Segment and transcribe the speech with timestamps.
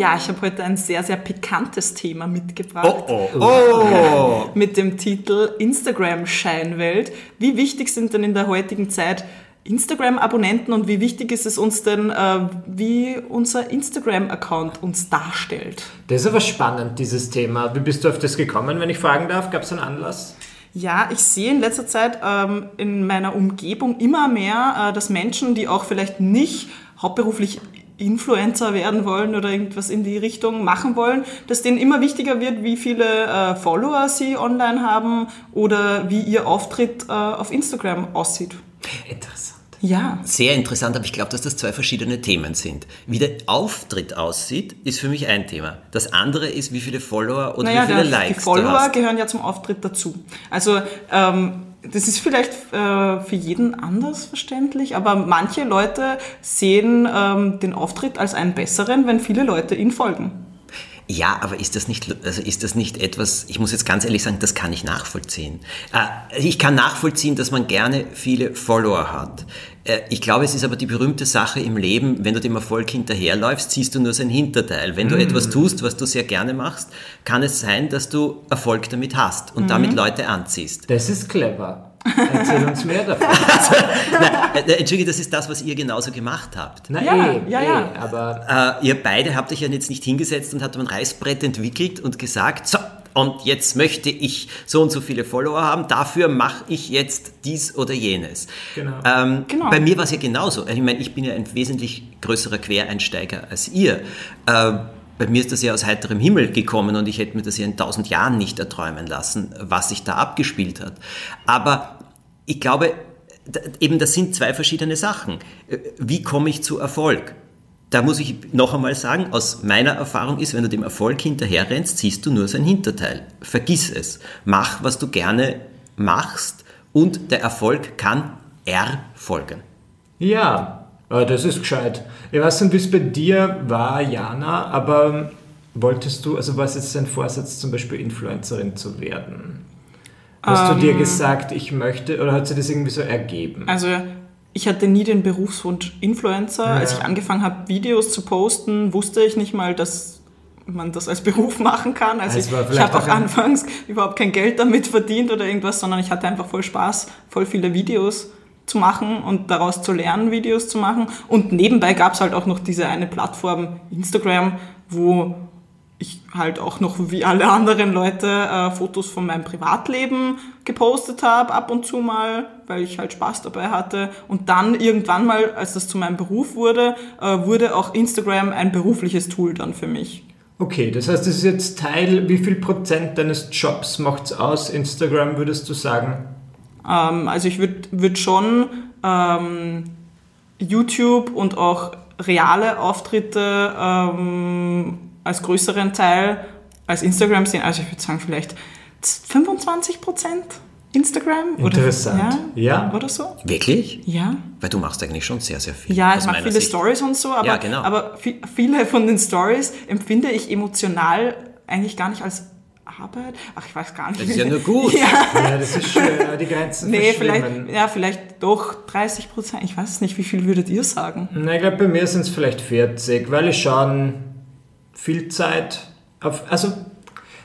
[0.00, 3.04] Ja, ich habe heute ein sehr, sehr pikantes Thema mitgebracht.
[3.06, 4.50] Oh, oh, oh.
[4.54, 7.12] Mit dem Titel Instagram-Scheinwelt.
[7.38, 9.26] Wie wichtig sind denn in der heutigen Zeit
[9.64, 15.82] Instagram-Abonnenten und wie wichtig ist es uns denn, äh, wie unser Instagram-Account uns darstellt?
[16.06, 17.74] Das ist aber spannend, dieses Thema.
[17.74, 19.50] Wie bist du auf das gekommen, wenn ich fragen darf?
[19.50, 20.34] Gab es einen Anlass?
[20.72, 25.54] Ja, ich sehe in letzter Zeit ähm, in meiner Umgebung immer mehr, äh, dass Menschen,
[25.54, 26.70] die auch vielleicht nicht
[27.02, 27.60] hauptberuflich
[28.00, 32.62] Influencer werden wollen oder irgendwas in die Richtung machen wollen, dass denen immer wichtiger wird,
[32.62, 38.54] wie viele äh, Follower sie online haben oder wie ihr Auftritt äh, auf Instagram aussieht.
[39.08, 39.60] Interessant.
[39.82, 40.18] Ja.
[40.24, 42.86] Sehr interessant, aber ich glaube, dass das zwei verschiedene Themen sind.
[43.06, 45.78] Wie der Auftritt aussieht, ist für mich ein Thema.
[45.90, 49.16] Das andere ist, wie viele Follower oder naja, wie viele der, Likes Die Follower gehören
[49.16, 50.14] ja zum Auftritt dazu.
[50.50, 57.58] Also ähm, das ist vielleicht äh, für jeden anders verständlich, aber manche Leute sehen ähm,
[57.60, 60.49] den Auftritt als einen besseren, wenn viele Leute ihn folgen.
[61.12, 64.22] Ja, aber ist das nicht, also ist das nicht etwas, ich muss jetzt ganz ehrlich
[64.22, 65.58] sagen, das kann ich nachvollziehen.
[65.92, 69.44] Äh, ich kann nachvollziehen, dass man gerne viele Follower hat.
[69.82, 72.90] Äh, ich glaube, es ist aber die berühmte Sache im Leben, wenn du dem Erfolg
[72.90, 74.94] hinterherläufst, siehst du nur sein Hinterteil.
[74.96, 75.22] Wenn du Mhm.
[75.22, 76.90] etwas tust, was du sehr gerne machst,
[77.24, 79.68] kann es sein, dass du Erfolg damit hast und Mhm.
[79.68, 80.88] damit Leute anziehst.
[80.88, 81.89] Das ist clever.
[82.32, 83.26] Erzähl uns mehr davon.
[84.12, 86.88] Nein, äh, Entschuldige, das ist das, was ihr genauso gemacht habt.
[86.88, 87.92] Na Ja, eh, ja, eh, ja.
[87.98, 92.00] aber Äh, ihr beide habt euch ja jetzt nicht hingesetzt und habt ein Reißbrett entwickelt
[92.00, 92.78] und gesagt, so,
[93.12, 97.76] und jetzt möchte ich so und so viele Follower haben, dafür mache ich jetzt dies
[97.76, 98.46] oder jenes.
[98.74, 98.92] Genau.
[99.04, 99.68] Ähm, Genau.
[99.70, 100.66] Bei mir war es ja genauso.
[100.66, 104.02] Ich meine, ich bin ja ein wesentlich größerer Quereinsteiger als ihr.
[104.46, 104.72] Äh,
[105.18, 107.66] bei mir ist das ja aus heiterem Himmel gekommen und ich hätte mir das ja
[107.66, 110.94] in tausend Jahren nicht erträumen lassen, was sich da abgespielt hat.
[111.44, 111.98] Aber
[112.50, 112.94] ich glaube,
[113.78, 115.38] eben das sind zwei verschiedene Sachen.
[115.68, 117.34] Äh, Wie komme ich zu Erfolg?
[117.90, 121.98] Da muss ich noch einmal sagen, aus meiner Erfahrung ist, wenn du dem Erfolg hinterherrennst,
[121.98, 123.26] siehst du nur sein Hinterteil.
[123.40, 124.20] Vergiss es.
[124.44, 125.60] Mach, was du gerne
[125.96, 129.62] machst und der Erfolg kann erfolgen.
[130.18, 132.04] ja, äh, das ist gescheit.
[132.30, 135.32] Ich weiß nicht, wie es bei dir war, Jana, aber
[135.74, 139.64] wolltest du, also war es jetzt dein Vorsatz, zum Beispiel Influencerin zu werden?
[140.42, 140.80] Hast du Ähm.
[140.80, 143.64] dir gesagt, ich möchte, oder hat sich das irgendwie so ergeben?
[143.66, 143.88] Also
[144.52, 146.66] ich hatte nie den Berufswunsch Influencer.
[146.66, 146.98] Als Ja.
[146.98, 150.20] ich angefangen habe, Videos zu posten, wusste ich nicht mal, dass
[150.66, 152.20] man das als Beruf machen kann.
[152.20, 156.00] Also Es ich, ich habe auch anfangs überhaupt kein Geld damit verdient oder irgendwas, sondern
[156.00, 158.30] ich hatte einfach voll Spaß, voll viele Videos
[158.66, 161.08] zu machen und daraus zu lernen, Videos zu machen.
[161.28, 164.58] Und nebenbei gab es halt auch noch diese eine Plattform Instagram,
[164.88, 165.34] wo
[166.00, 171.52] ich halt auch noch wie alle anderen Leute äh, Fotos von meinem Privatleben gepostet habe,
[171.52, 174.08] ab und zu mal, weil ich halt Spaß dabei hatte.
[174.26, 178.72] Und dann irgendwann mal, als das zu meinem Beruf wurde, äh, wurde auch Instagram ein
[178.72, 180.24] berufliches Tool dann für mich.
[180.58, 184.70] Okay, das heißt, das ist jetzt Teil, wie viel Prozent deines Jobs macht es aus,
[184.70, 186.24] Instagram, würdest du sagen?
[186.88, 188.70] Ähm, also ich würde würd schon
[189.02, 189.84] ähm,
[190.58, 196.44] YouTube und auch reale Auftritte ähm, als größeren Teil
[196.86, 197.62] als Instagram sehen.
[197.62, 198.54] Also ich würde sagen vielleicht
[199.02, 200.44] 25 Prozent
[200.92, 201.56] Instagram.
[201.58, 202.20] Interessant.
[202.20, 202.92] Oder, ja, Ja.
[202.94, 203.36] oder so.
[203.44, 204.00] Wirklich?
[204.06, 204.34] Ja.
[204.60, 205.94] Weil du machst eigentlich schon sehr, sehr viel.
[205.94, 206.68] Ja, ich mache viele Sicht.
[206.68, 207.82] Stories und so, aber, Ja, genau.
[207.82, 211.36] aber vi- viele von den Stories empfinde ich emotional
[211.68, 212.46] eigentlich gar nicht als
[212.84, 213.34] Arbeit.
[213.54, 214.20] Ach, ich weiß gar nicht.
[214.20, 214.92] Das ist ja nur gut.
[214.94, 215.06] Ja.
[215.50, 216.02] Ja, das ist schön,
[216.40, 219.62] die Grenzen Nee, vielleicht, ja, vielleicht doch 30 Prozent.
[219.62, 221.28] Ich weiß es nicht, wie viel würdet ihr sagen?
[221.32, 224.14] Na, ich glaube, bei mir sind es vielleicht 40, weil ich schon
[225.00, 225.80] viel Zeit
[226.20, 226.42] auf.
[226.50, 226.72] Also,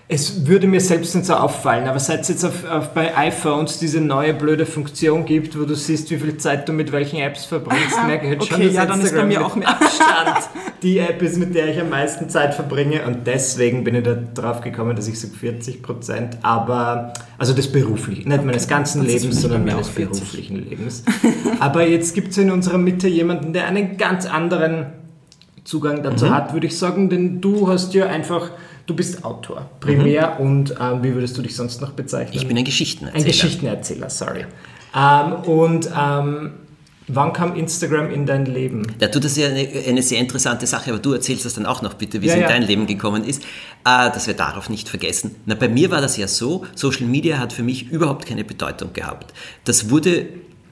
[0.07, 3.79] es würde mir selbst nicht so auffallen, aber seit es jetzt auf, auf, bei iPhones
[3.79, 7.45] diese neue blöde Funktion gibt, wo du siehst, wie viel Zeit du mit welchen Apps
[7.45, 9.55] verbringst, merke ich jetzt schon, Okay, dass ja, dann ist bei Instagram mir mit auch
[9.55, 9.69] mehr.
[9.69, 10.49] Abstand
[10.83, 14.13] die App ist, mit der ich am meisten Zeit verbringe und deswegen bin ich da
[14.13, 19.13] drauf gekommen, dass ich sage 40 Prozent, aber, also des beruflichen, nicht meines ganzen das
[19.13, 20.19] Lebens, sondern meines auch 40.
[20.19, 21.03] beruflichen Lebens.
[21.59, 25.04] aber jetzt gibt es in unserer Mitte jemanden, der einen ganz anderen
[25.65, 28.51] Zugang dazu hat, würde ich sagen, denn du hast ja einfach,
[28.85, 32.37] du bist Autor, primär und ähm, wie würdest du dich sonst noch bezeichnen?
[32.37, 33.23] Ich bin ein Geschichtenerzähler.
[33.23, 34.45] Ein Geschichtenerzähler, sorry.
[34.95, 36.51] Ähm, und ähm,
[37.07, 38.83] Wann kam Instagram in dein Leben?
[38.99, 41.67] Ja, du, das ist ja eine, eine, sehr interessante Sache, aber du erzählst das dann
[41.67, 42.47] auch noch bitte, wie Ja, es in ja.
[42.47, 45.35] dein Leben gekommen ist, äh, dass wir darauf nicht vergessen.
[45.45, 48.93] Na, bei mir war das ja so, Social Media hat für mich überhaupt keine Bedeutung
[48.93, 49.33] gehabt.
[49.65, 50.25] Das wurde,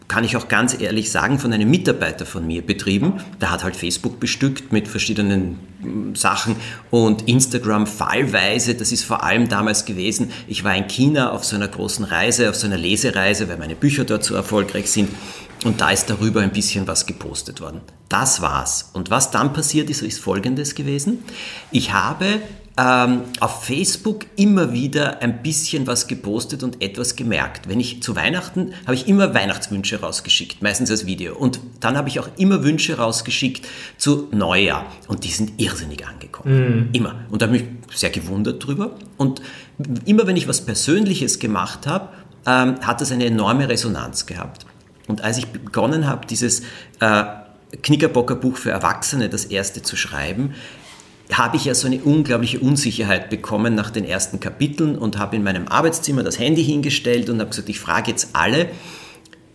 [0.07, 3.21] kann ich auch ganz ehrlich sagen, von einem Mitarbeiter von mir betrieben.
[3.41, 6.55] Der hat halt Facebook bestückt mit verschiedenen mm, Sachen
[6.91, 11.55] und Instagram fallweise, das ist vor allem damals gewesen, ich war in China auf so
[11.55, 15.09] einer großen Reise, auf so einer Lesereise, weil meine Bücher dort so erfolgreich sind.
[15.63, 17.81] Und da ist darüber ein bisschen was gepostet worden.
[18.09, 18.89] Das war's.
[18.93, 21.23] Und was dann passiert ist, ist Folgendes gewesen.
[21.71, 22.41] Ich habe
[22.75, 27.69] ähm, auf Facebook immer wieder ein bisschen was gepostet und etwas gemerkt.
[27.69, 31.35] Wenn ich zu Weihnachten habe ich immer Weihnachtswünsche rausgeschickt, meistens als Video.
[31.35, 33.67] Und dann habe ich auch immer Wünsche rausgeschickt
[33.97, 34.85] zu Neujahr.
[35.07, 36.89] Und die sind irrsinnig angekommen.
[36.93, 37.15] Immer.
[37.29, 38.95] Und da habe ich mich sehr gewundert drüber.
[39.17, 39.41] Und
[40.05, 42.09] immer wenn ich was Persönliches gemacht habe,
[42.45, 44.65] ähm, hat das eine enorme Resonanz gehabt.
[45.07, 46.61] Und als ich begonnen habe, dieses
[46.99, 47.23] äh,
[47.81, 50.53] Knickerbocker Buch für Erwachsene, das erste zu schreiben,
[51.31, 55.43] habe ich ja so eine unglaubliche Unsicherheit bekommen nach den ersten Kapiteln und habe in
[55.43, 58.69] meinem Arbeitszimmer das Handy hingestellt und habe gesagt, ich frage jetzt alle,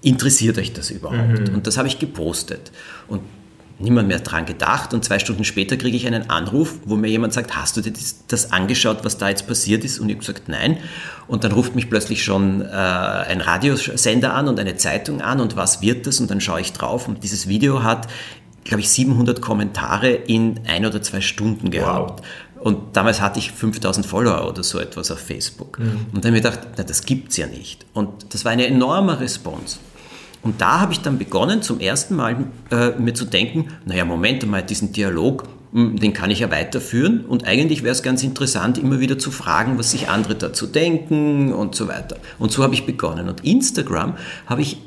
[0.03, 1.49] interessiert euch das überhaupt?
[1.50, 2.73] Und das habe ich gepostet.
[3.06, 3.20] Und
[3.79, 7.32] niemand mehr dran gedacht und zwei Stunden später kriege ich einen Anruf, wo mir jemand
[7.32, 10.00] sagt, hast du dir das, das angeschaut, was da jetzt passiert ist?
[10.00, 10.79] Und ich habe gesagt, nein.
[11.29, 15.56] Und dann ruft mich plötzlich schon äh, ein Radiosender an und eine Zeitung an und
[15.56, 16.19] was wird das?
[16.19, 18.09] Und dann schaue ich drauf und dieses Video hat,
[18.69, 22.25] glaube ich, 700 Kommentare in ein oder zwei Stunden gehabt.
[22.61, 25.79] Und damals hatte ich 5000 Follower oder so etwas auf Facebook.
[26.12, 27.87] Und dann habe ich gedacht, na, das gibt's ja nicht.
[27.94, 29.79] Und das war eine enorme Response.
[30.43, 34.47] Und da habe ich dann begonnen, zum ersten Mal äh, mir zu denken, naja, Moment
[34.49, 37.25] mal, diesen Dialog, mh, den kann ich ja weiterführen.
[37.25, 41.53] Und eigentlich wäre es ganz interessant, immer wieder zu fragen, was sich andere dazu denken
[41.53, 42.17] und so weiter.
[42.38, 43.29] Und so habe ich begonnen.
[43.29, 44.17] Und Instagram
[44.47, 44.79] habe ich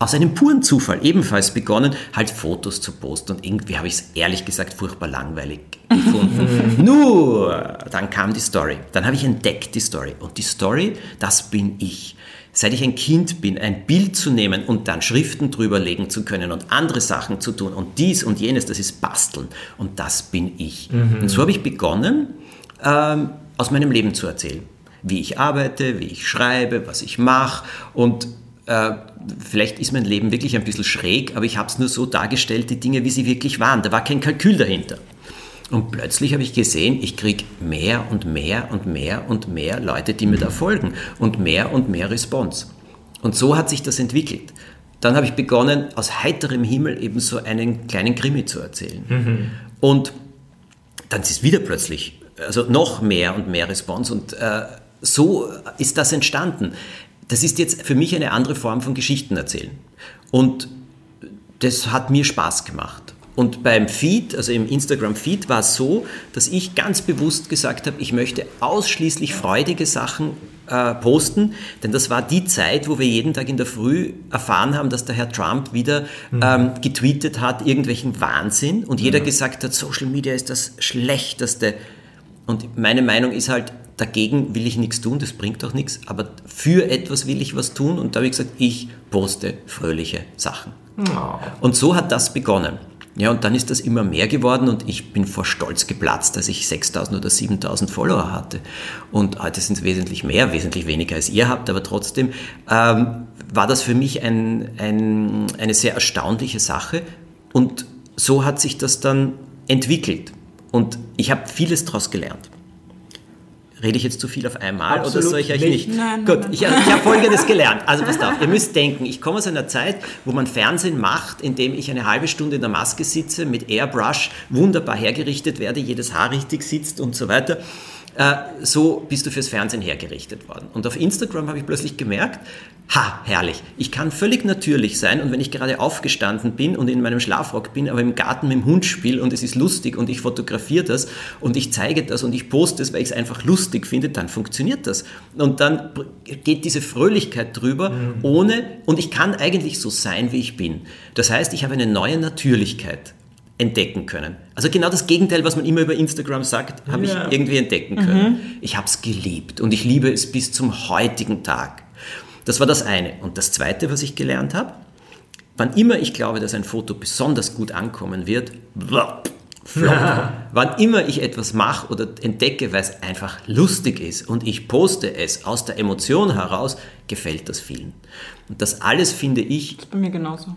[0.00, 3.32] aus einem puren Zufall ebenfalls begonnen, halt Fotos zu posten.
[3.32, 5.60] Und irgendwie habe ich es ehrlich gesagt furchtbar langweilig
[5.90, 6.82] gefunden.
[6.84, 8.78] Nur, dann kam die Story.
[8.92, 10.14] Dann habe ich entdeckt die Story.
[10.18, 12.16] Und die Story, das bin ich.
[12.50, 16.24] Seit ich ein Kind bin, ein Bild zu nehmen und dann Schriften drüber legen zu
[16.24, 19.48] können und andere Sachen zu tun und dies und jenes, das ist Basteln.
[19.76, 20.88] Und das bin ich.
[21.20, 22.28] Und so habe ich begonnen,
[22.82, 24.62] ähm, aus meinem Leben zu erzählen.
[25.02, 28.26] Wie ich arbeite, wie ich schreibe, was ich mache und
[28.70, 28.92] äh,
[29.44, 32.70] vielleicht ist mein Leben wirklich ein bisschen schräg, aber ich habe es nur so dargestellt,
[32.70, 33.82] die Dinge, wie sie wirklich waren.
[33.82, 34.98] Da war kein Kalkül dahinter.
[35.70, 40.14] Und plötzlich habe ich gesehen, ich kriege mehr und mehr und mehr und mehr Leute,
[40.14, 42.66] die mir da folgen und mehr und mehr Response.
[43.22, 44.52] Und so hat sich das entwickelt.
[45.00, 49.04] Dann habe ich begonnen, aus heiterem Himmel eben so einen kleinen Krimi zu erzählen.
[49.80, 50.12] Und
[51.08, 54.12] dann ist wieder plötzlich, also noch mehr und mehr Response.
[54.12, 54.62] Und äh,
[55.00, 56.72] so ist das entstanden.
[57.30, 59.70] Das ist jetzt für mich eine andere Form von Geschichten erzählen.
[60.32, 60.68] Und
[61.60, 63.14] das hat mir Spaß gemacht.
[63.36, 68.00] Und beim Feed, also im Instagram-Feed, war es so, dass ich ganz bewusst gesagt habe,
[68.00, 70.32] ich möchte ausschließlich freudige Sachen
[70.66, 74.76] äh, posten, denn das war die Zeit, wo wir jeden Tag in der Früh erfahren
[74.76, 79.72] haben, dass der Herr Trump wieder ähm, getweetet hat, irgendwelchen Wahnsinn und jeder gesagt hat,
[79.72, 81.74] Social Media ist das Schlechteste.
[82.46, 86.30] Und meine Meinung ist halt, dagegen will ich nichts tun, das bringt auch nichts, aber
[86.46, 90.72] für etwas will ich was tun und da habe ich gesagt, ich poste fröhliche Sachen.
[91.60, 92.78] Und so hat das begonnen.
[93.16, 96.48] Ja, und dann ist das immer mehr geworden und ich bin vor Stolz geplatzt, dass
[96.48, 98.60] ich 6000 oder 7000 Follower hatte.
[99.10, 102.30] Und heute sind es wesentlich mehr, wesentlich weniger als ihr habt, aber trotzdem
[102.70, 107.02] ähm, war das für mich ein, ein, eine sehr erstaunliche Sache
[107.52, 107.84] und
[108.16, 109.32] so hat sich das dann
[109.66, 110.32] entwickelt.
[110.70, 112.50] Und ich habe vieles daraus gelernt.
[113.82, 115.88] Rede ich jetzt zu viel auf einmal oder Absolut soll ich euch nicht.
[115.88, 115.98] nicht?
[115.98, 117.82] Nein, Gut, nein, ich, ich habe Folgendes gelernt.
[117.86, 121.40] Also passt auf, ihr müsst denken, ich komme aus einer Zeit, wo man Fernsehen macht,
[121.40, 126.14] indem ich eine halbe Stunde in der Maske sitze, mit Airbrush wunderbar hergerichtet werde, jedes
[126.14, 127.58] Haar richtig sitzt und so weiter.
[128.16, 130.68] Äh, so bist du fürs Fernsehen hergerichtet worden.
[130.74, 132.40] Und auf Instagram habe ich plötzlich gemerkt,
[132.94, 137.02] ha, herrlich, ich kann völlig natürlich sein und wenn ich gerade aufgestanden bin und in
[137.02, 140.10] meinem Schlafrock bin, aber im Garten mit dem Hund spiele und es ist lustig und
[140.10, 141.06] ich fotografiere das
[141.40, 144.28] und ich zeige das und ich poste es, weil ich es einfach lustig finde, dann
[144.28, 145.04] funktioniert das.
[145.36, 145.90] Und dann
[146.24, 150.82] geht diese Fröhlichkeit drüber, ohne, und ich kann eigentlich so sein, wie ich bin.
[151.14, 153.14] Das heißt, ich habe eine neue Natürlichkeit
[153.60, 154.36] entdecken können.
[154.54, 157.26] Also genau das Gegenteil, was man immer über Instagram sagt, habe Ja.
[157.26, 158.58] ich irgendwie entdecken können.
[158.62, 161.82] Ich habe es geliebt und ich liebe es bis zum heutigen Tag.
[162.46, 163.12] Das war das eine.
[163.20, 164.72] Und das zweite, was ich gelernt habe,
[165.58, 169.30] wann immer ich glaube, dass ein Foto besonders gut ankommen wird, Flop.
[170.52, 175.14] Wann immer ich etwas mache oder entdecke, weil es einfach lustig ist und ich poste
[175.14, 176.76] es aus der Emotion heraus,
[177.08, 177.92] gefällt das vielen.
[178.48, 179.76] Und das alles finde ich.
[179.76, 180.56] Das ist bei mir genauso.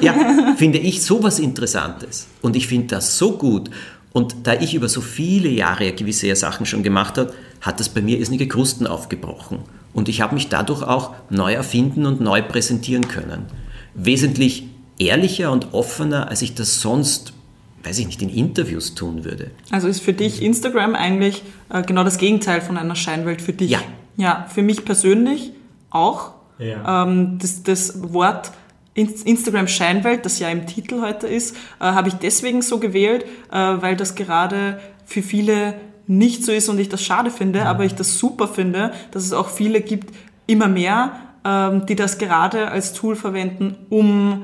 [0.00, 2.28] ja, finde ich sowas Interessantes.
[2.40, 3.70] Und ich finde das so gut.
[4.12, 7.32] Und da ich über so viele Jahre gewisse Sachen schon gemacht habe,
[7.62, 9.60] hat das bei mir irrsinnige Krusten aufgebrochen.
[9.94, 13.46] Und ich habe mich dadurch auch neu erfinden und neu präsentieren können.
[13.94, 14.64] Wesentlich
[14.98, 17.32] ehrlicher und offener, als ich das sonst
[17.84, 19.50] weiß ich nicht, in Interviews tun würde.
[19.70, 23.70] Also ist für dich Instagram eigentlich äh, genau das Gegenteil von einer Scheinwelt für dich?
[23.70, 23.80] Ja.
[24.16, 25.52] Ja, für mich persönlich
[25.90, 26.32] auch.
[26.58, 27.04] Ja.
[27.04, 28.52] Ähm, das, das Wort
[28.94, 33.56] Instagram Scheinwelt, das ja im Titel heute ist, äh, habe ich deswegen so gewählt, äh,
[33.56, 35.74] weil das gerade für viele
[36.06, 37.66] nicht so ist und ich das schade finde, Mhm.
[37.66, 40.14] aber ich das super finde, dass es auch viele gibt,
[40.46, 41.12] immer mehr,
[41.44, 44.42] ähm, die das gerade als Tool verwenden, um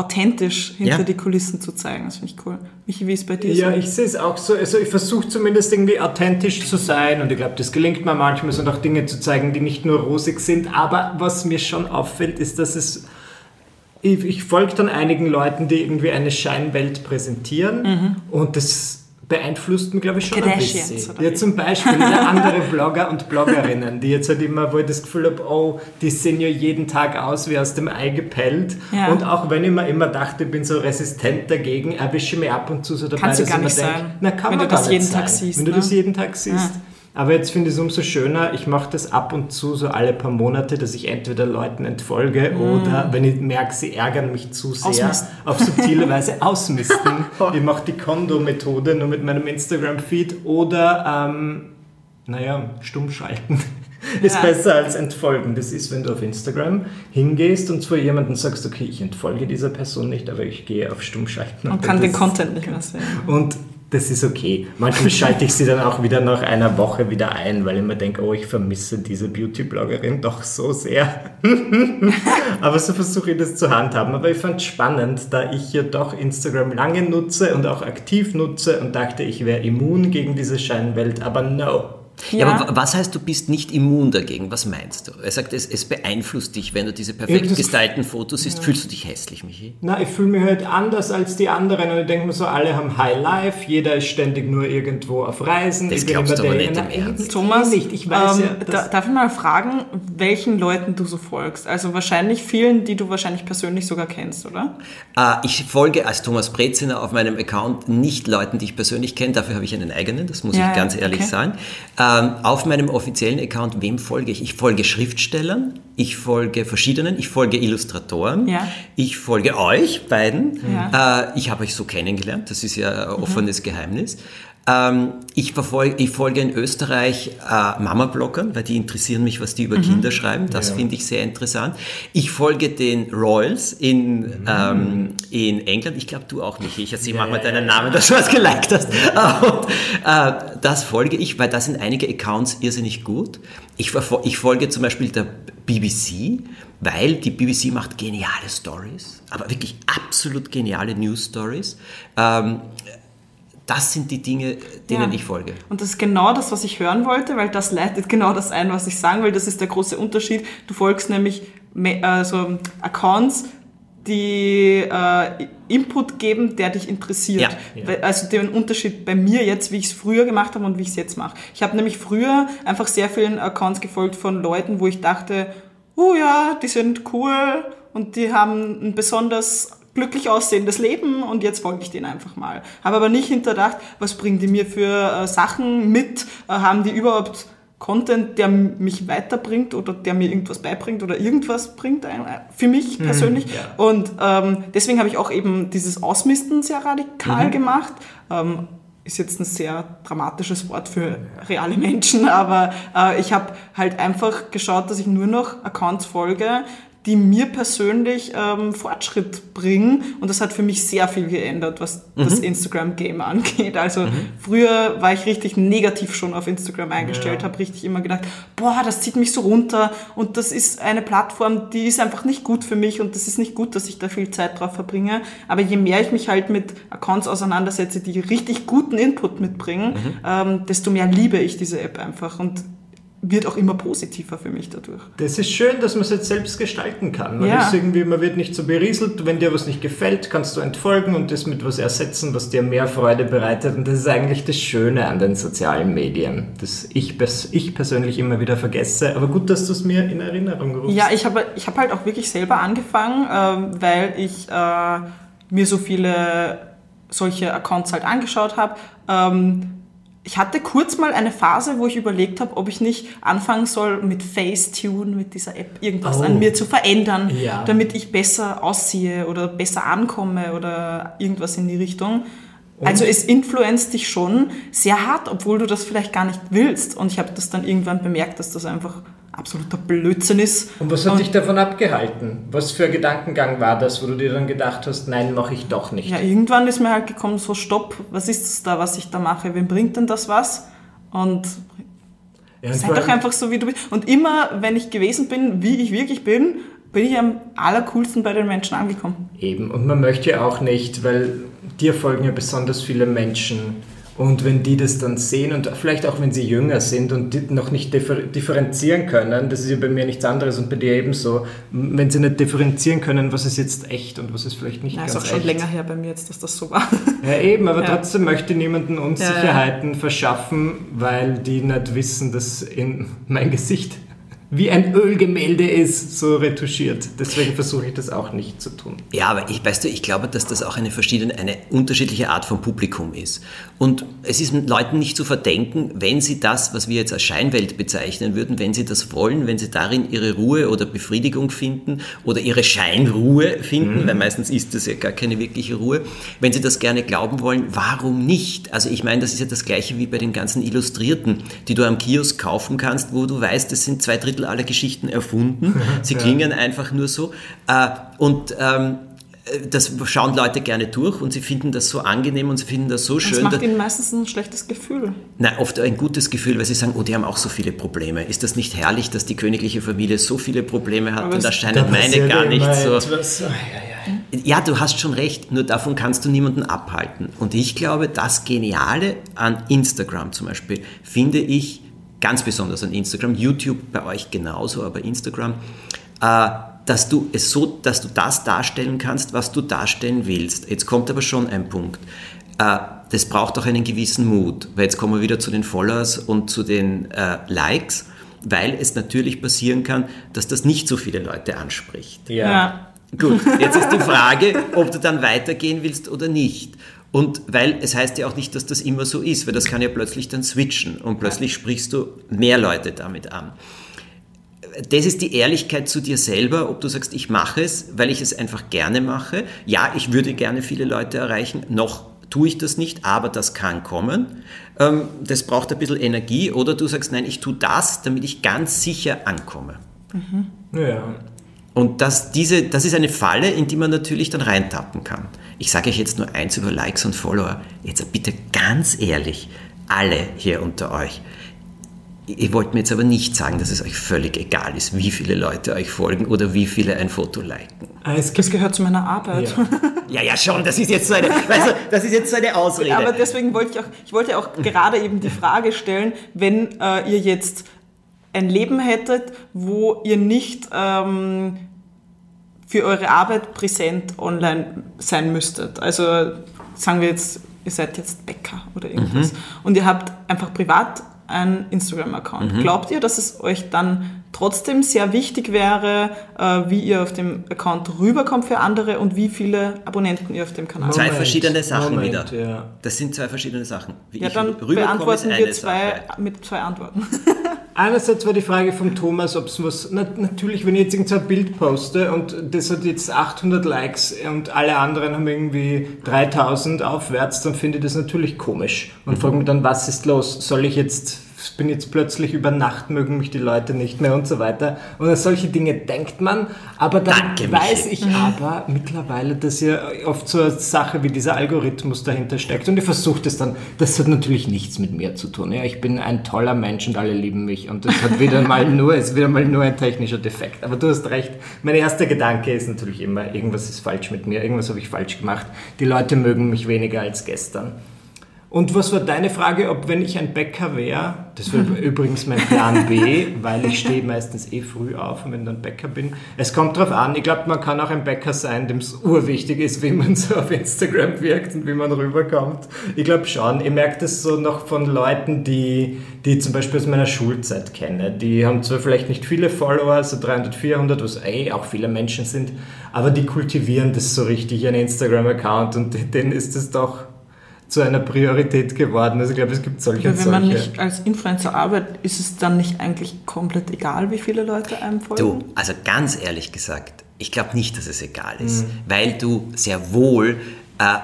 [0.00, 1.02] authentisch hinter Ja.
[1.04, 2.06] die Kulissen zu zeigen.
[2.06, 2.58] Das finde ich cool.
[2.86, 3.76] Michi, wie ist bei dir Ja, so?
[3.78, 4.54] ich sehe es auch so.
[4.54, 8.58] Also ich versuche zumindest irgendwie authentisch zu sein und ich glaube, das gelingt mir manchmal,
[8.58, 10.76] und auch Dinge zu zeigen, die nicht nur rosig sind.
[10.76, 13.04] Aber was mir schon auffällt, ist, dass es
[14.02, 18.99] ich, ich folge dann einigen Leuten, die irgendwie eine Scheinwelt präsentieren und das
[19.30, 21.14] beeinflusst mich, glaube ich, schon ein bisschen.
[21.20, 25.26] Ja, zum Beispiel andere Blogger und Bloggerinnen, die jetzt halt immer, wo ich das Gefühl
[25.26, 28.76] habe, oh, die sehen ja jeden Tag aus wie aus dem Ei gepellt.
[28.90, 29.06] Ja.
[29.08, 32.50] Und auch wenn ich mir immer dachte, ich bin so resistent dagegen, erwische ich mich
[32.50, 34.30] ab und zu so dabei, Kannst du dass gar ich mir nicht denk, sein, na,
[34.32, 35.76] kann wenn man du das jeden Tag sein, siehst, Wenn du ne?
[35.76, 36.74] das jeden Tag siehst.
[36.74, 36.80] Ja.
[37.12, 40.12] Aber jetzt finde ich es umso schöner, ich mache das ab und zu so alle
[40.12, 44.74] paar Monate, dass ich entweder Leuten entfolge oder wenn ich merke, sie ärgern mich zu
[44.74, 45.10] sehr, Mm.
[45.10, 45.28] Ausmisten.
[45.44, 47.24] auf subtile Weise ausmisten.
[47.52, 51.62] ich mache die Kondo-Methode nur mit meinem Instagram-Feed oder, ähm,
[52.26, 53.60] naja, stumm schalten.
[54.22, 54.42] Ist Ja.
[54.42, 55.54] besser als entfolgen.
[55.54, 59.68] Das ist, wenn du auf Instagram hingehst und zu jemandem sagst, okay, ich entfolge dieser
[59.68, 61.68] Person nicht, aber ich gehe auf stumm schalten.
[61.68, 63.02] Und kann den Content nicht mehr sehen.
[63.26, 63.56] und
[63.90, 64.68] das ist okay.
[64.78, 67.96] Manchmal schalte ich sie dann auch wieder nach einer Woche wieder ein, weil ich mir
[67.96, 71.32] denke, oh, ich vermisse diese Beauty-Bloggerin doch so sehr.
[72.60, 74.14] Aber so versuche ich das zu handhaben.
[74.14, 78.34] Aber ich fand es spannend, da ich ja doch Instagram lange nutze und auch aktiv
[78.34, 81.22] nutze und dachte, ich wäre immun gegen diese Scheinwelt.
[81.22, 81.99] Aber no.
[82.32, 84.50] Ja, aber wa- was heißt, du bist nicht immun dagegen?
[84.50, 85.12] Was meinst du?
[85.22, 88.62] Er sagt, es, es beeinflusst dich, wenn du diese perfekt gestylten Fotos siehst.
[88.62, 89.74] Fühlst du dich hässlich, Michi?
[89.80, 92.76] Na, ich fühle mich halt anders als die anderen und ich denke mir so, alle
[92.76, 95.88] haben High Life, jeder ist ständig nur irgendwo auf Reisen.
[95.90, 97.30] Das ich bin glaubst du aber nicht im Ernst.
[97.32, 97.92] Thomas, nicht.
[97.92, 99.84] Ich weiß ähm, ja, da, darf ich mal fragen,
[100.16, 101.66] welchen Leuten du so folgst?
[101.66, 104.76] Also wahrscheinlich vielen, die du wahrscheinlich persönlich sogar kennst, oder?
[105.16, 109.32] Äh, ich folge als Thomas Breziner auf meinem Account nicht Leuten, die ich persönlich kenne.
[109.32, 111.28] Dafür habe ich einen eigenen, das muss Ja, ich ganz ja, ehrlich okay.
[111.28, 111.52] sagen.
[111.98, 112.09] Ähm,
[112.42, 114.42] auf meinem offiziellen Account, wem folge ich?
[114.42, 118.66] Ich folge Schriftstellern, ich folge verschiedenen, ich folge Illustratoren, Ja.
[118.96, 120.60] ich folge euch beiden.
[120.72, 121.30] Ja.
[121.34, 124.18] Äh, ich habe euch so kennengelernt, das ist ja ein offenes Geheimnis.
[124.66, 129.64] Ähm, ich, verfolge, ich folge in Österreich äh, Mama-Bloggern, weil die interessieren mich, was die
[129.64, 130.50] über Kinder schreiben.
[130.50, 130.74] Das Ja.
[130.76, 131.76] finde ich sehr interessant.
[132.12, 135.96] Ich folge den Royals in, ähm, in England.
[135.96, 136.78] Ich glaube, du auch nicht.
[136.78, 137.66] Ich erzähle Ja, mal ja, deinen.
[137.66, 138.88] Namen, dass du was geliked hast.
[138.90, 139.66] Und,
[140.04, 143.40] äh, das folge ich, weil da sind einige Accounts irrsinnig gut.
[143.78, 143.92] Ich,
[144.24, 145.26] ich folge zum Beispiel der
[145.66, 146.42] BBC,
[146.80, 151.76] weil die BBC macht geniale Stories, aber wirklich absolut geniale News Stories.
[152.16, 152.60] Ähm,
[153.70, 154.56] das sind die Dinge,
[154.90, 155.14] denen Ja.
[155.14, 155.54] ich folge.
[155.68, 158.70] Und das ist genau das, was ich hören wollte, weil das leitet genau das ein,
[158.72, 159.30] was ich sagen will.
[159.30, 160.44] Das ist der große Unterschied.
[160.66, 161.42] Du folgst nämlich
[162.02, 163.44] also Accounts,
[164.06, 167.56] die äh, Input geben, der dich interessiert.
[167.76, 167.92] Ja.
[167.92, 168.00] Ja.
[168.00, 170.88] Also den Unterschied bei mir jetzt, wie ich es früher gemacht habe und wie ich
[170.88, 171.36] es jetzt mache.
[171.54, 175.54] Ich habe nämlich früher einfach sehr vielen Accounts gefolgt von Leuten, wo ich dachte,
[175.94, 181.60] oh ja, die sind cool und die haben ein besonders glücklich aussehendes Leben und jetzt
[181.60, 182.62] folge ich denen einfach mal.
[182.84, 186.26] Habe aber nicht hinterdacht, was bringen die mir für äh, Sachen mit?
[186.48, 187.46] Äh, haben die überhaupt
[187.80, 192.10] Content, der mich weiterbringt oder der mir irgendwas beibringt oder irgendwas bringt äh,
[192.54, 193.46] für mich persönlich.
[193.46, 193.82] ja.
[193.82, 197.94] Und ähm, deswegen habe ich auch eben dieses Ausmisten sehr radikal gemacht.
[198.28, 198.68] Ähm,
[199.04, 201.18] ist jetzt ein sehr dramatisches Wort für
[201.48, 206.64] reale Menschen, aber äh, ich habe halt einfach geschaut, dass ich nur noch Accounts folge,
[207.06, 210.04] die mir persönlich ähm, Fortschritt bringen.
[210.20, 213.78] Und das hat für mich sehr viel geändert, was das Instagram-Game angeht.
[213.78, 214.06] Also
[214.38, 217.48] früher war ich richtig negativ schon auf Instagram eingestellt, Ja.
[217.48, 218.20] habe richtig immer gedacht,
[218.54, 222.44] boah, das zieht mich so runter und das ist eine Plattform, die ist einfach nicht
[222.44, 225.22] gut für mich und das ist nicht gut, dass ich da viel Zeit drauf verbringe.
[225.48, 229.94] Aber je mehr ich mich halt mit Accounts auseinandersetze, die richtig guten Input mitbringen,
[230.26, 232.38] ähm, desto mehr liebe ich diese App einfach.
[232.38, 232.62] Und
[233.22, 235.02] wird auch immer positiver für mich dadurch.
[235.18, 237.38] Das ist schön, dass man es jetzt selbst gestalten kann.
[237.38, 237.66] Man, Ja.
[237.66, 239.26] ist irgendwie, man wird nicht so berieselt.
[239.26, 242.62] Wenn dir was nicht gefällt, kannst du entfolgen und das mit was ersetzen, was dir
[242.62, 243.76] mehr Freude bereitet.
[243.76, 248.18] Und das ist eigentlich das Schöne an den sozialen Medien, das ich, pers ich persönlich
[248.18, 249.14] immer wieder vergesse.
[249.14, 250.96] Aber gut, dass du es mir in Erinnerung rufst.
[250.96, 254.98] Ja, ich habe ich hab halt auch wirklich selber angefangen, ähm, weil ich äh,
[255.50, 256.58] mir so viele
[257.10, 258.76] solche Accounts halt angeschaut habe.
[259.08, 259.79] Ähm,
[260.22, 264.02] ich hatte kurz mal eine Phase, wo ich überlegt habe, ob ich nicht anfangen soll,
[264.02, 266.24] mit Facetune, mit dieser App, irgendwas Oh.
[266.24, 267.64] an mir zu verändern, Ja.
[267.64, 272.24] damit ich besser aussehe oder besser ankomme oder irgendwas in die Richtung.
[272.82, 276.96] Also es influenzt dich schon sehr hart, obwohl du das vielleicht gar nicht willst.
[276.96, 279.02] Und ich habe das dann irgendwann bemerkt, dass das einfach
[279.40, 280.70] absoluter Blödsinn ist.
[280.80, 282.44] Und was hat dich davon abgehalten?
[282.50, 285.66] Was für ein Gedankengang war das, wo du dir dann gedacht hast, nein, mache ich
[285.66, 286.10] doch nicht?
[286.10, 289.18] Ja, irgendwann ist mir halt gekommen, so stopp, was ist das da, was ich da
[289.18, 289.54] mache?
[289.54, 290.68] Wem bringt denn das was?
[291.10, 291.48] Und
[292.60, 293.78] Ja, sei doch einfach so, wie du bist.
[293.90, 296.56] Und immer, wenn ich gewesen bin, wie ich wirklich bin,
[296.92, 299.30] bin ich am allercoolsten bei den Menschen angekommen.
[299.38, 301.32] Eben, und man möchte ja auch nicht, weil
[301.80, 303.76] dir folgen ja besonders viele Menschen
[304.18, 307.42] und wenn die das dann sehen und vielleicht auch wenn sie jünger sind und die
[307.52, 310.92] noch nicht differ differenzieren können, das ist ja bei mir nichts anderes und bei dir
[310.94, 314.96] ebenso, wenn sie nicht differenzieren können, was ist jetzt echt und was ist vielleicht nicht
[314.96, 315.46] Ja, ganz ist auch schon echt.
[315.46, 316.86] länger her bei mir jetzt, dass das so war.
[317.22, 317.96] Ja, eben, aber Ja.
[317.96, 323.96] trotzdem möchte niemanden Unsicherheiten verschaffen, weil die nicht wissen, dass in mein Gesicht
[324.52, 327.08] wie ein Ölgemälde ist, so retuschiert.
[327.20, 328.96] Deswegen versuche ich das auch nicht zu tun.
[329.12, 332.44] Ja, aber ich, weißt du, ich glaube, dass das auch eine verschiedene, eine unterschiedliche Art
[332.44, 333.44] von Publikum ist.
[333.78, 337.76] Und es ist Leuten nicht zu verdenken, wenn sie das, was wir jetzt als Scheinwelt
[337.76, 342.40] bezeichnen würden, wenn sie das wollen, wenn sie darin ihre Ruhe oder Befriedigung finden oder
[342.40, 346.00] ihre Scheinruhe finden, weil meistens ist das ja gar keine wirkliche Ruhe,
[346.40, 348.72] wenn sie das gerne glauben wollen, warum nicht?
[348.74, 351.86] Also ich meine, das ist ja das gleiche wie bei den ganzen Illustrierten, die du
[351.86, 355.80] am Kiosk kaufen kannst, wo du weißt, es sind zwei Drittel aller Geschichten erfunden.
[356.02, 357.32] Sie klingen einfach nur so.
[357.66, 358.98] Äh, und ähm,
[359.70, 363.06] das schauen Leute gerne durch und sie finden das so angenehm und sie finden das
[363.06, 363.42] so Das schön.
[363.42, 365.12] macht dass- ihnen meistens ein schlechtes Gefühl.
[365.38, 368.22] Nein, oft ein gutes Gefühl, weil sie sagen, oh, die haben auch so viele Probleme.
[368.22, 371.90] Ist das nicht herrlich, dass die königliche Familie so viele Probleme hat Aber und erscheinen
[371.90, 372.94] meine gar nicht so.
[372.94, 373.42] etwas.
[374.44, 377.30] Ja, du hast schon recht, nur davon kannst du niemanden abhalten.
[377.40, 381.82] Und ich glaube, das Geniale an Instagram zum Beispiel finde ich
[382.20, 385.54] ganz besonders an Instagram, YouTube bei euch genauso, aber Instagram,
[386.20, 386.48] äh,
[386.86, 390.68] dass du es so, dass du das darstellen kannst, was du darstellen willst.
[390.70, 392.00] Jetzt kommt aber schon ein Punkt.
[392.58, 392.78] Äh,
[393.10, 396.50] das braucht auch einen gewissen Mut, weil jetzt kommen wir wieder zu den Followers und
[396.50, 398.06] zu den äh, Likes,
[398.44, 402.30] weil es natürlich passieren kann, dass das nicht so viele Leute anspricht.
[402.30, 402.86] Ja.
[403.18, 406.74] Gut, jetzt ist die Frage, ob du dann weitergehen willst oder nicht.
[407.12, 409.82] Und weil es heißt ja auch nicht, dass das immer so ist, weil das kann
[409.82, 413.52] ja plötzlich dann switchen und plötzlich sprichst du mehr Leute damit an.
[414.88, 418.20] Das ist die Ehrlichkeit zu dir selber, ob du sagst, ich mache es, weil ich
[418.20, 419.42] es einfach gerne mache.
[419.66, 423.82] Ja, ich würde gerne viele Leute erreichen, noch tue ich das nicht, aber das kann
[423.82, 424.44] kommen.
[424.78, 426.52] Ähm, Das braucht ein bisschen Energie.
[426.52, 429.80] Oder du sagst, nein, ich tue das, damit ich ganz sicher ankomme.
[430.72, 431.16] Ja.
[431.74, 435.28] Und das, diese, das ist eine Falle, in die man natürlich dann reintappen kann.
[435.60, 437.60] Ich sage euch jetzt nur eins über Likes und Follower.
[437.82, 439.50] Jetzt bitte ganz ehrlich,
[439.88, 441.20] alle hier unter euch.
[442.26, 445.34] Ihr wollt mir jetzt aber nicht sagen, dass es euch völlig egal ist, wie viele
[445.34, 447.88] Leute euch folgen oder wie viele ein Foto liken.
[448.04, 449.54] Ah, Es Das gehört zu meiner Arbeit.
[449.56, 449.68] Ja.
[450.10, 452.56] Ja, ja, schon, das ist jetzt so eine, weißt du, das ist jetzt so eine
[452.56, 452.96] Ausrede.
[452.96, 457.08] Aber deswegen wollte ich auch, ich wollte auch gerade eben die Frage stellen, wenn äh,
[457.08, 457.64] ihr jetzt
[458.32, 461.58] ein Leben hättet, wo ihr nicht ähm,
[462.70, 465.80] für eure Arbeit präsent online sein müsstet.
[465.82, 466.04] Also
[466.76, 469.32] sagen wir jetzt, ihr seid jetzt Bäcker oder irgendwas
[469.64, 472.60] und ihr habt einfach privat einen Instagram-Account.
[472.60, 477.44] Glaubt ihr, dass es euch dann trotzdem sehr wichtig wäre, äh, wie ihr auf dem
[477.50, 480.94] Account rüberkommt für andere und wie viele Abonnenten ihr auf dem Kanal habt?
[480.94, 482.40] zwei verschiedene Sachen Moment, wieder.
[482.48, 482.64] ja.
[482.82, 483.94] Das sind zwei verschiedene Sachen.
[484.12, 486.20] Wie Ja, ich dann beantworten wir zwei Sache.
[486.20, 487.04] mit zwei Antworten.
[487.80, 489.88] Einerseits war die Frage vom Thomas, ob es was.
[489.90, 494.54] Na, natürlich, wenn ich jetzt irgendein Bild poste und das hat jetzt 800 Likes und
[494.54, 499.46] alle anderen haben irgendwie 3000 aufwärts, dann finde ich das natürlich komisch und frage mich
[499.46, 500.46] dann, was ist los?
[500.46, 501.22] Soll ich jetzt.
[501.56, 504.78] Bin jetzt plötzlich über Nacht, mögen mich die Leute nicht mehr und so weiter.
[504.98, 506.48] Und an solche Dinge denkt man.
[506.76, 511.36] Aber dann Danke, weiß ich aber mittlerweile, dass ja oft so eine Sache wie dieser
[511.36, 512.68] Algorithmus dahinter steckt.
[512.68, 513.56] Und ich versuche das dann.
[513.78, 515.52] Das hat natürlich nichts mit mir zu tun.
[515.52, 517.70] Ja, ich bin ein toller Mensch und alle lieben mich.
[517.70, 520.62] Und das hat wieder mal nur, ist wieder mal nur ein technischer Defekt.
[520.62, 521.32] Aber du hast recht.
[521.62, 525.18] Mein erster Gedanke ist natürlich immer, irgendwas ist falsch mit mir, irgendwas habe ich falsch
[525.18, 525.46] gemacht.
[525.78, 527.72] Die Leute mögen mich weniger als gestern.
[528.50, 532.40] Und was war deine Frage, ob wenn ich ein Bäcker wäre, das wäre übrigens mein
[532.40, 536.14] Plan B, weil ich stehe meistens eh früh auf, wenn ich dann Bäcker bin.
[536.36, 539.60] Es kommt drauf an, ich glaube, man kann auch ein Bäcker sein, dem es urwichtig
[539.60, 542.68] ist, wie man so auf Instagram wirkt und wie man rüberkommt.
[542.96, 546.80] Ich glaube schon, ich merke das so noch von Leuten, die, die ich zum Beispiel
[546.80, 548.10] aus meiner Schulzeit kenne.
[548.10, 552.24] Die haben zwar vielleicht nicht viele Follower, so 300, 400, was eh auch viele Menschen
[552.24, 552.50] sind,
[552.92, 557.09] aber die kultivieren das so richtig, ihren Instagram-Account und denen ist es doch
[557.70, 559.20] zu einer Priorität geworden.
[559.20, 560.58] Also ich glaube, es gibt solche Aber und wenn man solche.
[560.58, 565.00] nicht als Influencer arbeitet, ist es dann nicht eigentlich komplett egal, wie viele Leute einem
[565.00, 565.22] folgen?
[565.22, 569.92] Du, also ganz ehrlich gesagt, ich glaube nicht, dass es egal ist, weil du sehr
[569.92, 570.40] wohl,
[570.78, 570.96] äh,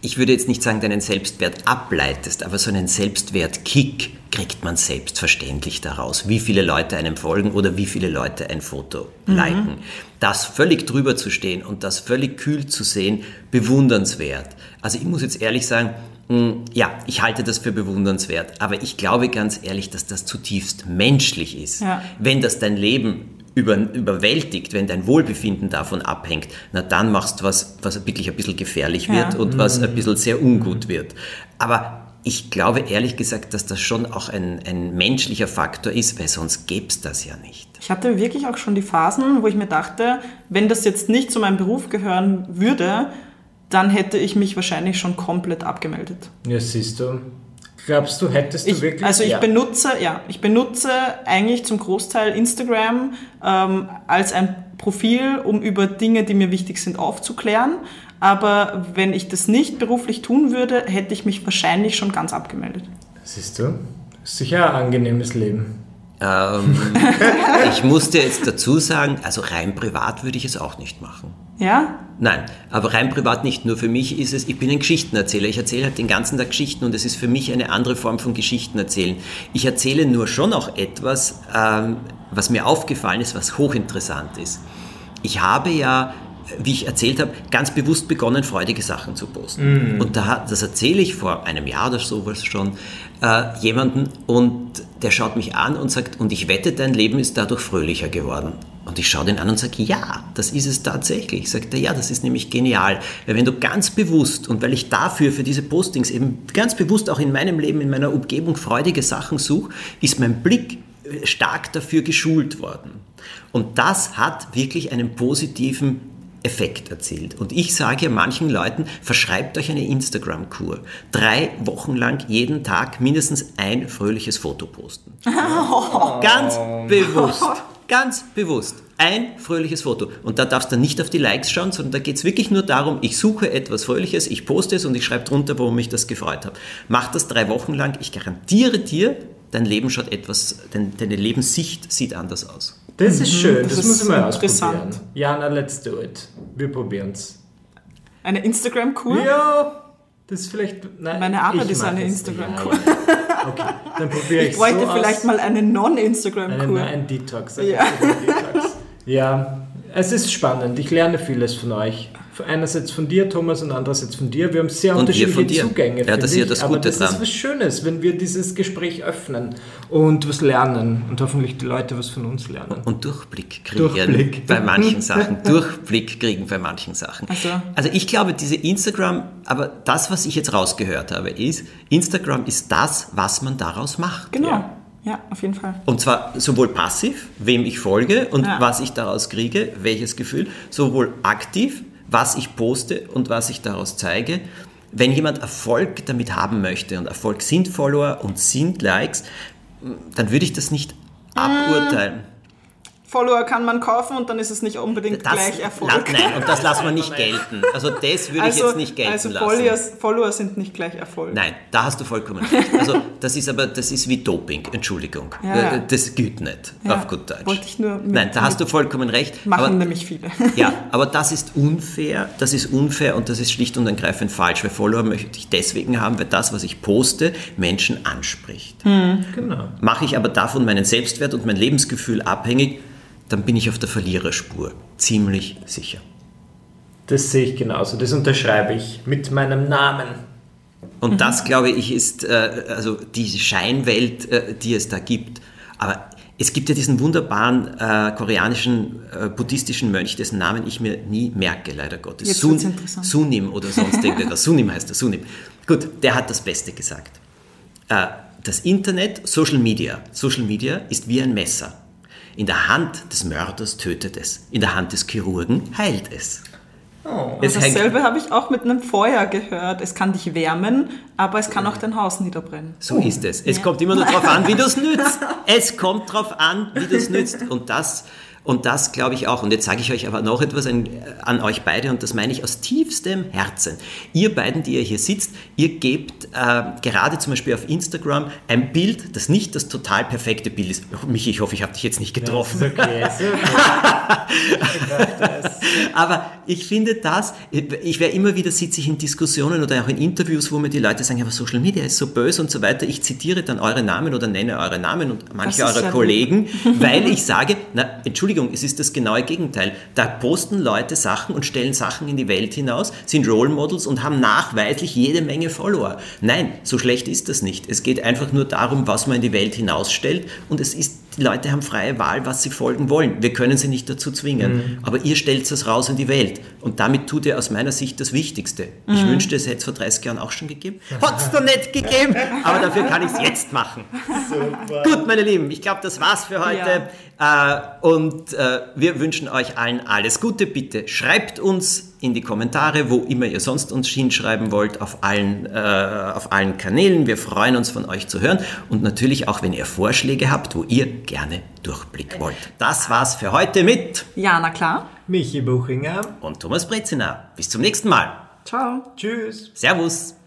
[0.00, 5.80] ich würde jetzt nicht sagen, deinen Selbstwert ableitest, aber so einen Selbstwertkick kriegt man selbstverständlich
[5.80, 9.78] daraus, wie viele Leute einem folgen oder wie viele Leute ein Foto liken.
[10.20, 14.48] Das völlig drüber zu stehen und das völlig kühl zu sehen, bewundernswert.
[14.80, 15.90] Also ich muss jetzt ehrlich sagen,
[16.28, 20.86] mh, ja, ich halte das für bewundernswert, aber ich glaube ganz ehrlich, dass das zutiefst
[20.86, 21.80] menschlich ist.
[21.80, 22.02] Ja.
[22.18, 27.44] Wenn das dein Leben über, überwältigt, wenn dein Wohlbefinden davon abhängt, na dann machst du
[27.44, 29.40] was, was wirklich ein bisschen gefährlich wird Ja.
[29.40, 31.14] und was ein bisschen sehr ungut wird.
[31.58, 36.28] Aber ich glaube ehrlich gesagt, dass das schon auch ein, ein menschlicher Faktor ist, weil
[36.28, 37.68] sonst gäbe es das ja nicht.
[37.80, 41.32] Ich hatte wirklich auch schon die Phasen, wo ich mir dachte, wenn das jetzt nicht
[41.32, 43.06] zu meinem Beruf gehören würde,
[43.70, 46.30] dann hätte ich mich wahrscheinlich schon komplett abgemeldet.
[46.46, 47.20] Ja, siehst du.
[47.86, 49.04] Glaubst du, hättest du Ich, wirklich...
[49.04, 49.38] also ich ja.
[49.38, 50.90] benutze, ja, ich benutze
[51.24, 56.98] eigentlich zum Großteil Instagram ähm, als ein Profil, um über Dinge, die mir wichtig sind,
[56.98, 57.78] aufzuklären.
[58.20, 62.84] Aber wenn ich das nicht beruflich tun würde, hätte ich mich wahrscheinlich schon ganz abgemeldet.
[63.24, 63.78] Siehst du?
[64.24, 65.84] Sicher ein angenehmes Leben.
[66.20, 66.76] Ähm,
[67.70, 71.32] ich musste jetzt dazu sagen, also rein privat würde ich es auch nicht machen.
[71.58, 72.00] Ja?
[72.20, 73.64] Nein, aber rein privat nicht.
[73.64, 75.48] Nur für mich ist es, ich bin ein Geschichtenerzähler.
[75.48, 78.18] Ich erzähle halt den ganzen Tag Geschichten und es ist für mich eine andere Form
[78.18, 79.16] von Geschichten erzählen.
[79.52, 81.98] Ich erzähle nur schon auch etwas, ähm,
[82.32, 84.60] was mir aufgefallen ist, was hochinteressant ist.
[85.22, 86.12] Ich habe ja,
[86.58, 90.00] wie ich erzählt habe, ganz bewusst begonnen, freudige Sachen zu posten.
[90.00, 92.72] Und da, das erzähle ich vor einem Jahr oder sowas schon
[93.22, 97.36] äh, jemanden und der schaut mich an und sagt, und ich wette, dein Leben ist
[97.36, 98.54] dadurch fröhlicher geworden.
[98.88, 101.50] Und ich schaue den an und sage, ja, das ist es tatsächlich.
[101.50, 103.00] Sagt er, ja, das ist nämlich genial.
[103.26, 107.10] Weil wenn du ganz bewusst, und weil ich dafür, für diese Postings eben ganz bewusst
[107.10, 109.70] auch in meinem Leben, in meiner Umgebung freudige Sachen suche,
[110.00, 112.92] ist mein Blick äh, stark dafür geschult worden.
[113.52, 116.00] Und das hat wirklich einen positiven
[116.42, 117.38] Effekt erzielt.
[117.38, 120.80] Und ich sage ja manchen Leuten, verschreibt euch eine Instagram-Kur.
[121.12, 125.12] Drei Wochen lang jeden Tag mindestens ein fröhliches Foto posten.
[126.22, 126.56] Ganz
[126.88, 127.44] bewusst.
[127.88, 128.82] Ganz bewusst.
[128.98, 130.10] Ein fröhliches Foto.
[130.22, 132.62] Und da darfst du nicht auf die Likes schauen, sondern da geht es wirklich nur
[132.62, 136.06] darum, ich suche etwas Fröhliches, ich poste es und ich schreibe drunter, warum mich das
[136.06, 136.52] gefreut hat.
[136.88, 137.96] Mach das drei Wochen lang.
[138.00, 139.16] Ich garantiere dir,
[139.52, 142.78] dein Leben schaut etwas, dein, deine Lebenssicht sieht anders aus.
[142.98, 144.76] Das ist schön, das, das muss ich ist mal interessant.
[144.76, 145.10] ausprobieren.
[145.14, 146.28] Jana, let's do it.
[146.56, 147.38] Wir probieren's.
[148.22, 149.24] Eine Instagram-Kur?
[149.24, 149.84] Ja,
[150.26, 151.00] das ist vielleicht...
[151.00, 152.12] Nein, Meine Arbeit ist eine es.
[152.12, 152.72] Instagram-Kur.
[153.48, 153.62] Okay,
[153.98, 155.24] dann probiere ich Ich bräuchte so vielleicht aus.
[155.24, 156.80] mal eine Einen, Non-Instagram-Kur.
[156.82, 157.56] ein Detox.
[157.56, 157.62] Ja.
[157.64, 157.84] Ja.
[158.26, 158.76] Detox.
[159.06, 159.58] ja,
[159.94, 160.78] es ist spannend.
[160.78, 162.10] Ich lerne vieles von euch.
[162.44, 164.52] Einerseits von dir, Thomas, und andererseits von dir.
[164.52, 165.62] Wir haben sehr Und wir unterschiedliche von dir.
[165.62, 166.06] Zugänge.
[166.06, 166.48] Ja, das ist ja ich.
[166.48, 167.14] das Aber Gute das dran.
[167.14, 169.54] ist was Schönes, wenn wir dieses Gespräch öffnen
[169.90, 172.76] und was lernen und hoffentlich die Leute was von uns lernen.
[172.84, 174.46] Und Durchblick kriegen Durchblick.
[174.46, 175.38] bei manchen Sachen.
[175.44, 177.28] Durchblick kriegen bei manchen Sachen.
[177.28, 182.44] Also- also ich glaube, diese Instagram, aber das, was ich jetzt rausgehört habe, ist, Instagram
[182.46, 184.32] ist das, was man daraus macht.
[184.32, 184.48] Genau.
[184.48, 184.74] Ja.
[185.04, 185.20] Ja.
[185.30, 185.80] auf jeden Fall.
[185.86, 188.56] Und zwar sowohl passiv, wem ich folge und Ja.
[188.60, 193.96] was ich daraus kriege, welches Gefühl, sowohl aktiv, was ich poste und was ich daraus
[193.96, 194.40] zeige.
[194.90, 199.24] Wenn jemand Erfolg damit haben möchte und Erfolg sind Follower und sind Likes,
[200.14, 200.94] dann würde ich das nicht
[201.34, 202.24] aburteilen.
[203.08, 205.90] Follower kann man kaufen und dann ist es nicht unbedingt gleich Erfolg.
[206.12, 207.62] Nein, und das lassen wir nicht gelten.
[207.72, 209.46] Also das würde ich jetzt nicht gelten also lassen.
[209.48, 211.32] Followers, Follower sind nicht gleich Erfolg.
[211.32, 212.68] Nein, da hast du vollkommen recht.
[212.78, 215.34] Also das ist aber, das ist wie Doping, Entschuldigung.
[215.42, 215.72] Ja, ja.
[215.76, 217.46] Äh, Das geht nicht, Ja, auf gut Deutsch.
[217.46, 219.46] wollte ich nur mit- Nein, da hast du vollkommen recht.
[219.46, 220.30] Machen aber, nämlich viele.
[220.56, 224.62] ja, aber das ist unfair, das ist unfair und das ist schlicht und ergreifend falsch,
[224.64, 228.84] weil Follower möchte ich deswegen haben, weil das, was ich poste, Menschen anspricht.
[228.84, 229.68] Genau.
[229.80, 232.80] Mache ich aber davon meinen Selbstwert und mein Lebensgefühl abhängig,
[233.28, 234.72] dann bin ich auf der Verliererspur.
[234.96, 235.98] Ziemlich sicher.
[237.06, 237.96] Das sehe ich genauso.
[237.96, 240.06] Das unterschreibe ich mit meinem Namen.
[241.00, 245.40] Und das, glaube ich, ist äh, also diese Scheinwelt, äh, die es da gibt.
[245.78, 250.98] Aber es gibt ja diesen wunderbaren äh, koreanischen äh, buddhistischen Mönch, dessen Namen ich mir
[250.98, 252.28] nie merke, leider Gottes.
[252.28, 253.06] Jetzt interessant.
[253.06, 254.42] Sunim oder sonst irgendetwas.
[254.44, 255.20] Sunim heißt er, Sunim.
[255.66, 257.20] Gut, der hat das Beste gesagt.
[257.88, 258.06] Äh,
[258.44, 260.00] das Internet, Social Media.
[260.12, 261.72] Social Media ist wie ein Messer.
[262.38, 266.44] In der Hand des Mörders tötet es, in der Hand des Chirurgen heilt es.
[267.02, 269.80] Und Es dasselbe habe ich auch mit einem Feuer gehört.
[269.80, 272.76] Es kann dich wärmen, aber es kann auch dein Haus niederbrennen.
[272.78, 273.40] So ist es.
[273.40, 275.18] Es kommt immer nur darauf an, wie du es nützt.
[275.46, 277.42] Es kommt darauf an, wie du es nützt.
[277.50, 278.04] Und das,
[278.48, 279.42] und das glaube ich auch.
[279.42, 280.88] Und jetzt sage ich euch aber noch etwas an,
[281.20, 283.76] an euch beide, und das meine ich aus tiefstem Herzen.
[284.14, 288.72] Ihr beiden, die ihr hier sitzt, ihr gebt äh, gerade zum Beispiel auf Instagram ein
[288.72, 290.84] Bild, das nicht das total perfekte Bild ist.
[291.06, 292.62] Michi, ich hoffe, ich habe dich jetzt nicht getroffen.
[292.62, 293.32] Ist okay, okay.
[295.92, 299.98] Aber ich finde das, ich werde immer wieder sitze ich in Diskussionen oder auch in
[299.98, 302.86] Interviews, wo mir die Leute sagen, aber Social Media ist so böse und so weiter.
[302.86, 307.24] Ich zitiere dann eure Namen oder nenne eure Namen und manche eurer Kollegen, weil ich
[307.24, 308.00] sage, na,
[308.38, 309.72] Entschuldigung, es ist das genaue Gegenteil.
[309.96, 314.04] Da posten Leute Sachen und stellen Sachen in die Welt hinaus, sind Role Models und
[314.04, 315.98] haben nachweislich jede Menge Follower.
[316.20, 317.68] Nein, so schlecht ist das nicht.
[317.68, 321.24] Es geht einfach nur darum, was man in die Welt hinausstellt und es ist die
[321.24, 323.20] Leute haben freie Wahl, was sie folgen wollen.
[323.20, 324.78] Wir können sie nicht dazu zwingen.
[324.82, 326.40] Aber ihr stellt es raus in die Welt.
[326.60, 328.68] Und damit tut ihr aus meiner Sicht das Wichtigste.
[328.86, 330.80] Ich wünschte, es hätte es vor 30 Jahren auch schon gegeben.
[331.02, 332.14] Hat es doch nicht gegeben.
[332.44, 333.84] Aber dafür kann ich es jetzt machen.
[334.84, 336.88] Gut, meine Lieben, ich glaube, das war's für heute.
[337.18, 340.46] Äh, und äh, wir wünschen euch allen alles Gute.
[340.46, 345.46] Bitte schreibt uns in die Kommentare, wo immer ihr sonst uns hinschreiben wollt, auf allen,
[345.46, 347.06] äh, auf allen Kanälen.
[347.06, 348.38] Wir freuen uns von euch zu hören.
[348.68, 352.36] Und natürlich auch, wenn ihr Vorschläge habt, wo ihr gerne Durchblick wollt.
[352.58, 354.88] Das war's für heute mit Ja, na klar.
[355.06, 356.02] Michi Buchinger.
[356.20, 357.30] und Thomas Brezina.
[357.36, 358.12] Bis zum nächsten Mal.
[358.44, 358.92] Ciao.
[358.96, 359.50] Tschüss.
[359.54, 360.17] Servus.